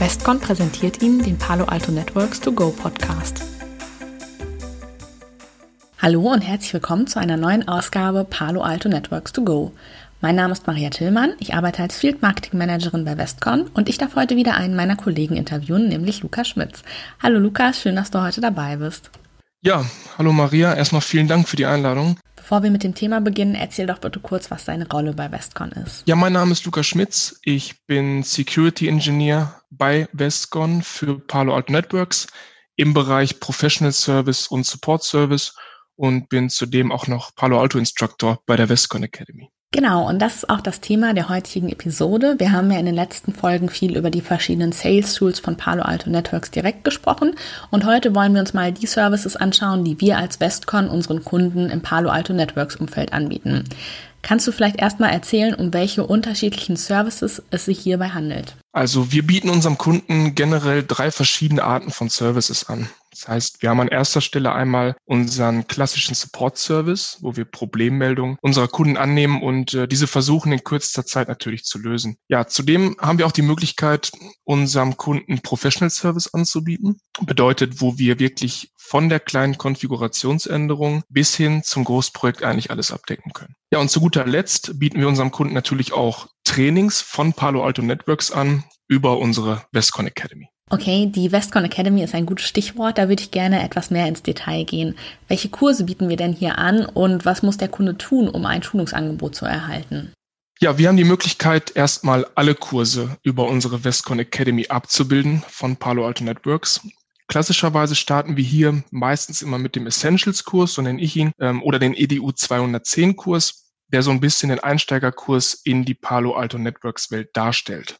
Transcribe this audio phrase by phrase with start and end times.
[0.00, 3.42] Westcon präsentiert Ihnen den Palo Alto Networks To Go Podcast.
[5.98, 9.72] Hallo und herzlich willkommen zu einer neuen Ausgabe Palo Alto Networks To Go.
[10.22, 13.98] Mein Name ist Maria Tillmann, ich arbeite als Field Marketing Managerin bei Westcon und ich
[13.98, 16.82] darf heute wieder einen meiner Kollegen interviewen, nämlich Lukas Schmitz.
[17.22, 19.10] Hallo Lukas, schön, dass du heute dabei bist.
[19.62, 19.84] Ja,
[20.16, 22.18] hallo Maria, erstmal vielen Dank für die Einladung.
[22.34, 25.70] Bevor wir mit dem Thema beginnen, erzähl doch bitte kurz, was deine Rolle bei Westcon
[25.72, 26.02] ist.
[26.06, 27.38] Ja, mein Name ist Lukas Schmitz.
[27.42, 32.26] Ich bin Security Engineer bei Westcon für Palo Alto Networks
[32.76, 35.54] im Bereich Professional Service und Support Service
[35.94, 39.50] und bin zudem auch noch Palo Alto Instructor bei der Westcon Academy.
[39.72, 42.34] Genau, und das ist auch das Thema der heutigen Episode.
[42.38, 45.82] Wir haben ja in den letzten Folgen viel über die verschiedenen Sales Tools von Palo
[45.82, 47.36] Alto Networks direkt gesprochen.
[47.70, 51.70] Und heute wollen wir uns mal die Services anschauen, die wir als Westcon unseren Kunden
[51.70, 53.62] im Palo Alto Networks Umfeld anbieten.
[54.22, 58.56] Kannst du vielleicht erstmal erzählen, um welche unterschiedlichen Services es sich hierbei handelt?
[58.72, 62.88] Also wir bieten unserem Kunden generell drei verschiedene Arten von Services an.
[63.20, 68.68] Das heißt, wir haben an erster Stelle einmal unseren klassischen Support-Service, wo wir Problemmeldungen unserer
[68.68, 72.16] Kunden annehmen und äh, diese versuchen in kürzester Zeit natürlich zu lösen.
[72.28, 74.10] Ja, zudem haben wir auch die Möglichkeit,
[74.44, 76.98] unserem Kunden Professional Service anzubieten.
[77.20, 83.32] Bedeutet, wo wir wirklich von der kleinen Konfigurationsänderung bis hin zum Großprojekt eigentlich alles abdecken
[83.34, 83.54] können.
[83.70, 87.82] Ja, und zu guter Letzt bieten wir unserem Kunden natürlich auch Trainings von Palo Alto
[87.82, 90.48] Networks an über unsere Westcon Academy.
[90.72, 92.96] Okay, die Westcon Academy ist ein gutes Stichwort.
[92.96, 94.96] Da würde ich gerne etwas mehr ins Detail gehen.
[95.26, 98.62] Welche Kurse bieten wir denn hier an und was muss der Kunde tun, um ein
[98.62, 100.12] Schulungsangebot zu erhalten?
[100.60, 106.06] Ja, wir haben die Möglichkeit, erstmal alle Kurse über unsere Westcon Academy abzubilden von Palo
[106.06, 106.80] Alto Networks.
[107.26, 111.80] Klassischerweise starten wir hier meistens immer mit dem Essentials-Kurs, so nenne ich ihn, ähm, oder
[111.80, 117.98] den EDU 210-Kurs, der so ein bisschen den Einsteigerkurs in die Palo Alto Networks-Welt darstellt.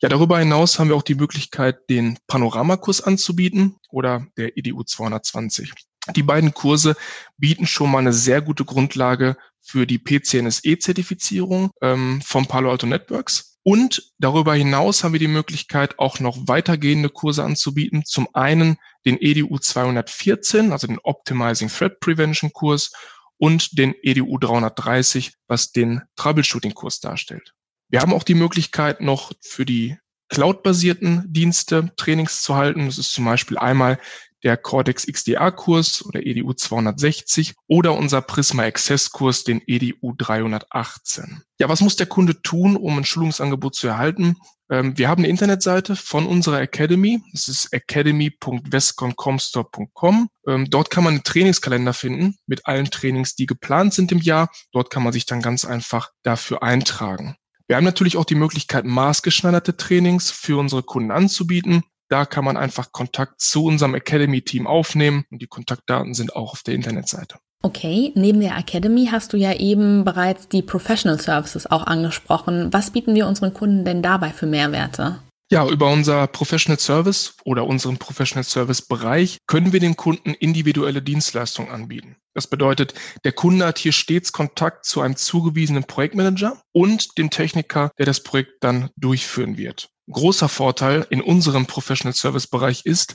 [0.00, 5.72] Ja, darüber hinaus haben wir auch die Möglichkeit, den Panoramakurs anzubieten oder der EDU 220.
[6.14, 6.96] Die beiden Kurse
[7.38, 13.58] bieten schon mal eine sehr gute Grundlage für die PCNSE-Zertifizierung ähm, vom Palo Alto Networks.
[13.62, 18.04] Und darüber hinaus haben wir die Möglichkeit, auch noch weitergehende Kurse anzubieten.
[18.04, 18.76] Zum einen
[19.06, 22.92] den EDU 214, also den Optimizing Threat Prevention Kurs
[23.38, 27.54] und den EDU 330, was den Troubleshooting-Kurs darstellt.
[27.88, 29.96] Wir haben auch die Möglichkeit, noch für die
[30.28, 32.86] cloud-basierten Dienste Trainings zu halten.
[32.86, 33.98] Das ist zum Beispiel einmal
[34.42, 41.42] der Cortex XDR-Kurs oder EDU 260 oder unser Prisma Access-Kurs, den EDU 318.
[41.58, 44.36] Ja, was muss der Kunde tun, um ein Schulungsangebot zu erhalten?
[44.70, 47.22] Ähm, wir haben eine Internetseite von unserer Academy.
[47.32, 50.28] Das ist academy.westconcomstore.com.
[50.46, 54.50] Ähm, dort kann man einen Trainingskalender finden mit allen Trainings, die geplant sind im Jahr.
[54.72, 57.38] Dort kann man sich dann ganz einfach dafür eintragen.
[57.66, 61.82] Wir haben natürlich auch die Möglichkeit, maßgeschneiderte Trainings für unsere Kunden anzubieten.
[62.08, 66.62] Da kann man einfach Kontakt zu unserem Academy-Team aufnehmen und die Kontaktdaten sind auch auf
[66.62, 67.38] der Internetseite.
[67.62, 72.70] Okay, neben der Academy hast du ja eben bereits die Professional Services auch angesprochen.
[72.72, 75.20] Was bieten wir unseren Kunden denn dabei für Mehrwerte?
[75.54, 81.00] Ja, über unser Professional Service oder unseren Professional Service Bereich können wir dem Kunden individuelle
[81.00, 82.16] Dienstleistungen anbieten.
[82.34, 87.92] Das bedeutet, der Kunde hat hier stets Kontakt zu einem zugewiesenen Projektmanager und dem Techniker,
[87.98, 89.90] der das Projekt dann durchführen wird.
[90.10, 93.14] Großer Vorteil in unserem Professional Service Bereich ist,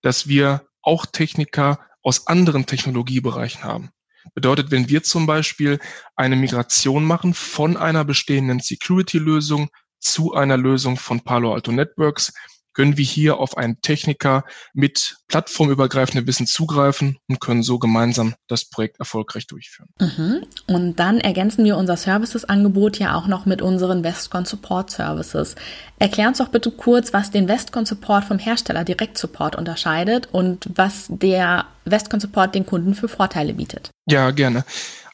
[0.00, 3.90] dass wir auch Techniker aus anderen Technologiebereichen haben.
[4.34, 5.80] Bedeutet, wenn wir zum Beispiel
[6.14, 12.32] eine Migration machen von einer bestehenden Security-Lösung zu einer Lösung von Palo Alto Networks
[12.72, 18.64] können wir hier auf einen Techniker mit plattformübergreifendem Wissen zugreifen und können so gemeinsam das
[18.64, 19.88] Projekt erfolgreich durchführen.
[20.00, 20.46] Mhm.
[20.66, 25.56] Und dann ergänzen wir unser Services-Angebot ja auch noch mit unseren Westcon Support Services.
[25.98, 30.68] Erklär uns doch bitte kurz, was den Westcon Support vom Hersteller Direkt Support unterscheidet und
[30.74, 33.90] was der Westcon Support den Kunden für Vorteile bietet.
[34.06, 34.64] Ja, gerne.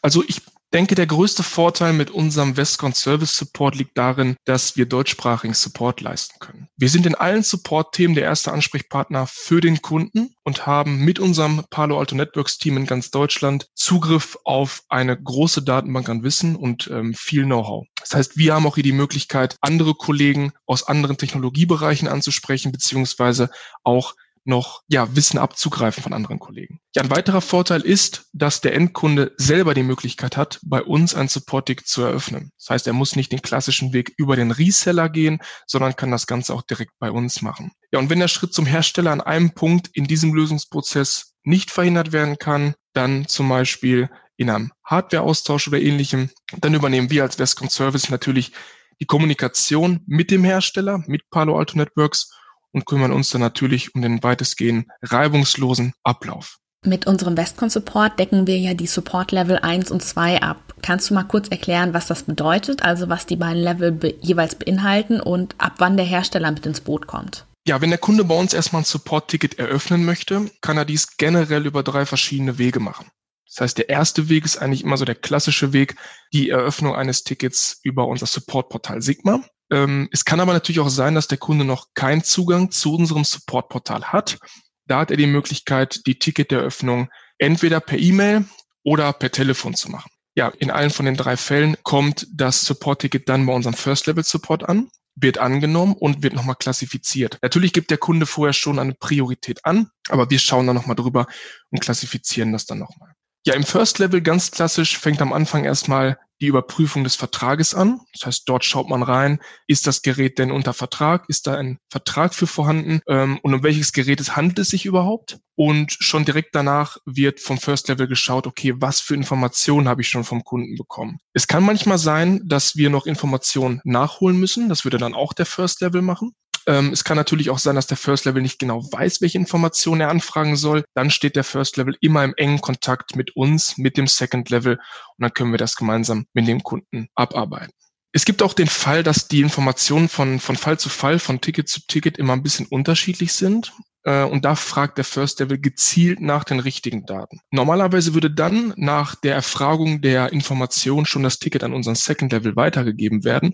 [0.02, 0.42] Also ich
[0.72, 6.00] denke, der größte Vorteil mit unserem Westcon Service Support liegt darin, dass wir deutschsprachigen Support
[6.00, 6.68] leisten können.
[6.76, 11.64] Wir sind in allen Support-Themen der erste Ansprechpartner für den Kunden und haben mit unserem
[11.70, 16.88] Palo Alto Networks Team in ganz Deutschland Zugriff auf eine große Datenbank an Wissen und
[16.92, 17.86] ähm, viel Know-how.
[18.00, 23.50] Das heißt, wir haben auch hier die Möglichkeit, andere Kollegen aus anderen Technologiebereichen anzusprechen, beziehungsweise
[23.82, 24.14] auch
[24.46, 26.80] noch ja, Wissen abzugreifen von anderen Kollegen.
[26.94, 31.28] Ja, ein weiterer Vorteil ist, dass der Endkunde selber die Möglichkeit hat, bei uns ein
[31.28, 32.50] Support-Ticket zu eröffnen.
[32.58, 36.26] Das heißt, er muss nicht den klassischen Weg über den Reseller gehen, sondern kann das
[36.26, 37.72] Ganze auch direkt bei uns machen.
[37.92, 42.12] Ja, und wenn der Schritt zum Hersteller an einem Punkt in diesem Lösungsprozess nicht verhindert
[42.12, 47.70] werden kann, dann zum Beispiel in einem Hardware-Austausch oder ähnlichem, dann übernehmen wir als Westcom
[47.70, 48.52] Service natürlich
[49.00, 52.30] die Kommunikation mit dem Hersteller, mit Palo Alto Networks
[52.72, 56.58] und kümmern uns dann natürlich um den weitestgehend reibungslosen Ablauf.
[56.84, 60.74] Mit unserem Westcon Support decken wir ja die Support Level 1 und 2 ab.
[60.82, 64.54] Kannst du mal kurz erklären, was das bedeutet, also was die beiden Level be jeweils
[64.54, 67.44] beinhalten und ab wann der Hersteller mit ins Boot kommt?
[67.66, 71.66] Ja, wenn der Kunde bei uns erstmal ein Support-Ticket eröffnen möchte, kann er dies generell
[71.66, 73.08] über drei verschiedene Wege machen.
[73.48, 75.96] Das heißt, der erste Weg ist eigentlich immer so der klassische Weg,
[76.32, 79.42] die Eröffnung eines Tickets über unser Support-Portal Sigma.
[79.70, 83.24] Ähm, es kann aber natürlich auch sein, dass der Kunde noch keinen Zugang zu unserem
[83.24, 84.38] Support-Portal hat.
[84.86, 87.08] Da hat er die Möglichkeit, die Ticketeröffnung
[87.38, 88.44] entweder per E-Mail
[88.84, 90.10] oder per Telefon zu machen.
[90.36, 94.90] Ja, in allen von den drei Fällen kommt das Support-Ticket dann bei unserem First-Level-Support an,
[95.16, 97.38] wird angenommen und wird nochmal klassifiziert.
[97.42, 101.26] Natürlich gibt der Kunde vorher schon eine Priorität an, aber wir schauen dann nochmal drüber
[101.70, 103.15] und klassifizieren das dann nochmal.
[103.46, 108.00] Ja, im First Level ganz klassisch fängt am Anfang erstmal die Überprüfung des Vertrages an.
[108.12, 109.38] Das heißt, dort schaut man rein,
[109.68, 111.26] ist das Gerät denn unter Vertrag?
[111.28, 113.02] Ist da ein Vertrag für vorhanden?
[113.06, 115.38] Ähm, und um welches Gerät es handelt es sich überhaupt?
[115.54, 120.08] Und schon direkt danach wird vom First Level geschaut, okay, was für Informationen habe ich
[120.08, 121.18] schon vom Kunden bekommen?
[121.32, 124.68] Es kann manchmal sein, dass wir noch Informationen nachholen müssen.
[124.68, 126.32] Das würde dann auch der First Level machen.
[126.66, 130.00] Ähm, es kann natürlich auch sein, dass der First Level nicht genau weiß, welche Informationen
[130.00, 130.84] er anfragen soll.
[130.94, 134.74] Dann steht der First Level immer im engen Kontakt mit uns, mit dem Second Level
[134.74, 137.72] und dann können wir das gemeinsam mit dem Kunden abarbeiten.
[138.12, 141.68] Es gibt auch den Fall, dass die Informationen von, von Fall zu Fall, von Ticket
[141.68, 143.72] zu Ticket immer ein bisschen unterschiedlich sind.
[144.04, 147.40] Äh, und da fragt der First Level gezielt nach den richtigen Daten.
[147.50, 152.56] Normalerweise würde dann nach der Erfragung der Information schon das Ticket an unseren Second Level
[152.56, 153.52] weitergegeben werden.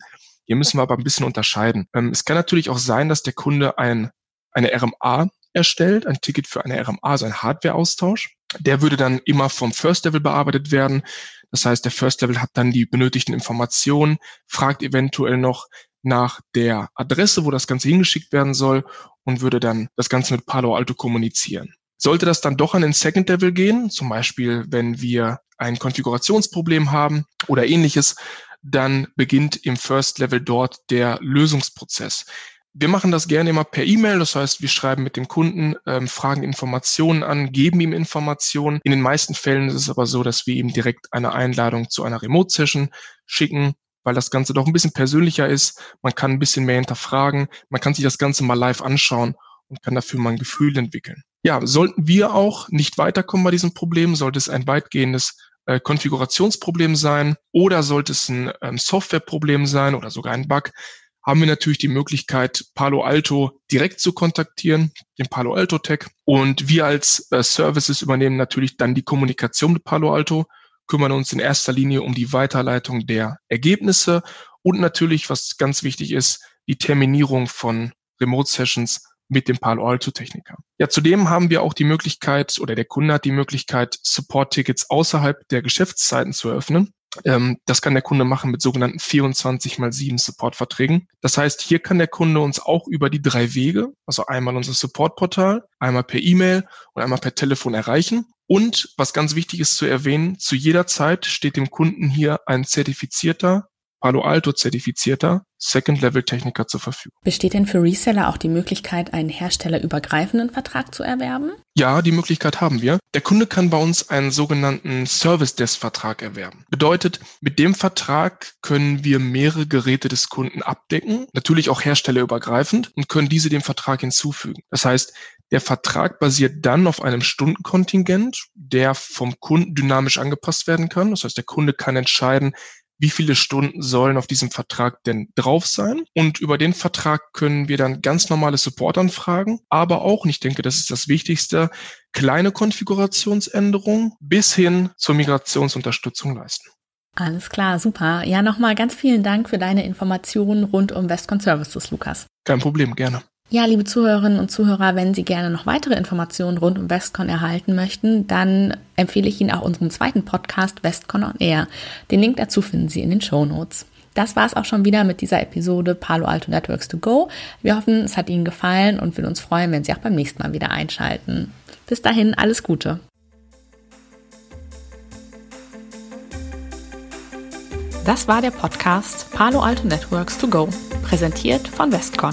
[0.52, 1.88] Hier müssen wir aber ein bisschen unterscheiden.
[1.94, 4.10] Ähm, es kann natürlich auch sein, dass der Kunde ein,
[4.50, 8.36] eine RMA erstellt, ein Ticket für eine RMA, also ein Hardware-Austausch.
[8.58, 11.04] Der würde dann immer vom First Level bearbeitet werden.
[11.52, 15.68] Das heißt, der First Level hat dann die benötigten Informationen, fragt eventuell noch
[16.02, 18.84] nach der Adresse, wo das Ganze hingeschickt werden soll
[19.24, 21.72] und würde dann das Ganze mit Palo Alto kommunizieren.
[21.96, 26.90] Sollte das dann doch an den Second Level gehen, zum Beispiel wenn wir ein Konfigurationsproblem
[26.90, 28.16] haben oder ähnliches,
[28.62, 32.26] dann beginnt im First Level dort der Lösungsprozess.
[32.74, 36.08] Wir machen das gerne immer per E-Mail, das heißt, wir schreiben mit dem Kunden, ähm,
[36.08, 38.80] fragen Informationen an, geben ihm Informationen.
[38.82, 42.02] In den meisten Fällen ist es aber so, dass wir ihm direkt eine Einladung zu
[42.02, 42.88] einer Remote-Session
[43.26, 43.74] schicken,
[44.04, 45.82] weil das Ganze doch ein bisschen persönlicher ist.
[46.00, 49.34] Man kann ein bisschen mehr hinterfragen, man kann sich das Ganze mal live anschauen
[49.68, 51.22] und kann dafür mal ein Gefühl entwickeln.
[51.42, 55.36] Ja, sollten wir auch nicht weiterkommen bei diesem Problem, sollte es ein weitgehendes
[55.66, 60.70] äh, Konfigurationsproblem sein oder sollte es ein ähm, Softwareproblem sein oder sogar ein Bug,
[61.24, 66.06] haben wir natürlich die Möglichkeit, Palo Alto direkt zu kontaktieren, den Palo Alto Tech.
[66.24, 70.46] Und wir als äh, Services übernehmen natürlich dann die Kommunikation mit Palo Alto,
[70.88, 74.22] kümmern uns in erster Linie um die Weiterleitung der Ergebnisse
[74.62, 80.10] und natürlich, was ganz wichtig ist, die Terminierung von Remote Sessions mit dem Palo Alto
[80.10, 80.56] Techniker.
[80.78, 85.48] Ja, zudem haben wir auch die Möglichkeit oder der Kunde hat die Möglichkeit, Support-Tickets außerhalb
[85.48, 86.92] der Geschäftszeiten zu eröffnen.
[87.24, 91.08] Ähm, das kann der Kunde machen mit sogenannten 24 mal 7 Support-Verträgen.
[91.20, 94.74] Das heißt, hier kann der Kunde uns auch über die drei Wege, also einmal unser
[94.74, 98.26] Support-Portal, einmal per E-Mail und einmal per Telefon erreichen.
[98.46, 102.64] Und was ganz wichtig ist zu erwähnen, zu jeder Zeit steht dem Kunden hier ein
[102.64, 103.68] zertifizierter
[104.02, 107.16] Palo Alto zertifizierter Second-Level-Techniker zur Verfügung.
[107.22, 111.52] Besteht denn für Reseller auch die Möglichkeit, einen herstellerübergreifenden Vertrag zu erwerben?
[111.76, 112.98] Ja, die Möglichkeit haben wir.
[113.14, 116.64] Der Kunde kann bei uns einen sogenannten Service-Desk-Vertrag erwerben.
[116.68, 123.08] Bedeutet, mit dem Vertrag können wir mehrere Geräte des Kunden abdecken, natürlich auch herstellerübergreifend und
[123.08, 124.62] können diese dem Vertrag hinzufügen.
[124.70, 125.12] Das heißt,
[125.52, 131.10] der Vertrag basiert dann auf einem Stundenkontingent, der vom Kunden dynamisch angepasst werden kann.
[131.10, 132.54] Das heißt, der Kunde kann entscheiden,
[133.02, 136.02] wie viele Stunden sollen auf diesem Vertrag denn drauf sein.
[136.14, 140.62] Und über den Vertrag können wir dann ganz normale Supportanfragen, aber auch, und ich denke,
[140.62, 141.70] das ist das Wichtigste,
[142.12, 146.70] kleine Konfigurationsänderungen bis hin zur Migrationsunterstützung leisten.
[147.16, 148.22] Alles klar, super.
[148.24, 152.26] Ja, nochmal ganz vielen Dank für deine Informationen rund um Westcon Services, Lukas.
[152.44, 153.22] Kein Problem, gerne.
[153.52, 157.74] Ja, liebe Zuhörerinnen und Zuhörer, wenn Sie gerne noch weitere Informationen rund um Westcon erhalten
[157.74, 161.68] möchten, dann empfehle ich Ihnen auch unseren zweiten Podcast Westcon on Air.
[162.10, 163.84] Den Link dazu finden Sie in den Show Notes.
[164.14, 167.28] Das war es auch schon wieder mit dieser Episode Palo Alto Networks to Go.
[167.60, 170.42] Wir hoffen, es hat Ihnen gefallen und würden uns freuen, wenn Sie auch beim nächsten
[170.42, 171.52] Mal wieder einschalten.
[171.86, 173.00] Bis dahin, alles Gute.
[178.06, 180.70] Das war der Podcast Palo Alto Networks to Go,
[181.02, 182.32] präsentiert von Westcon.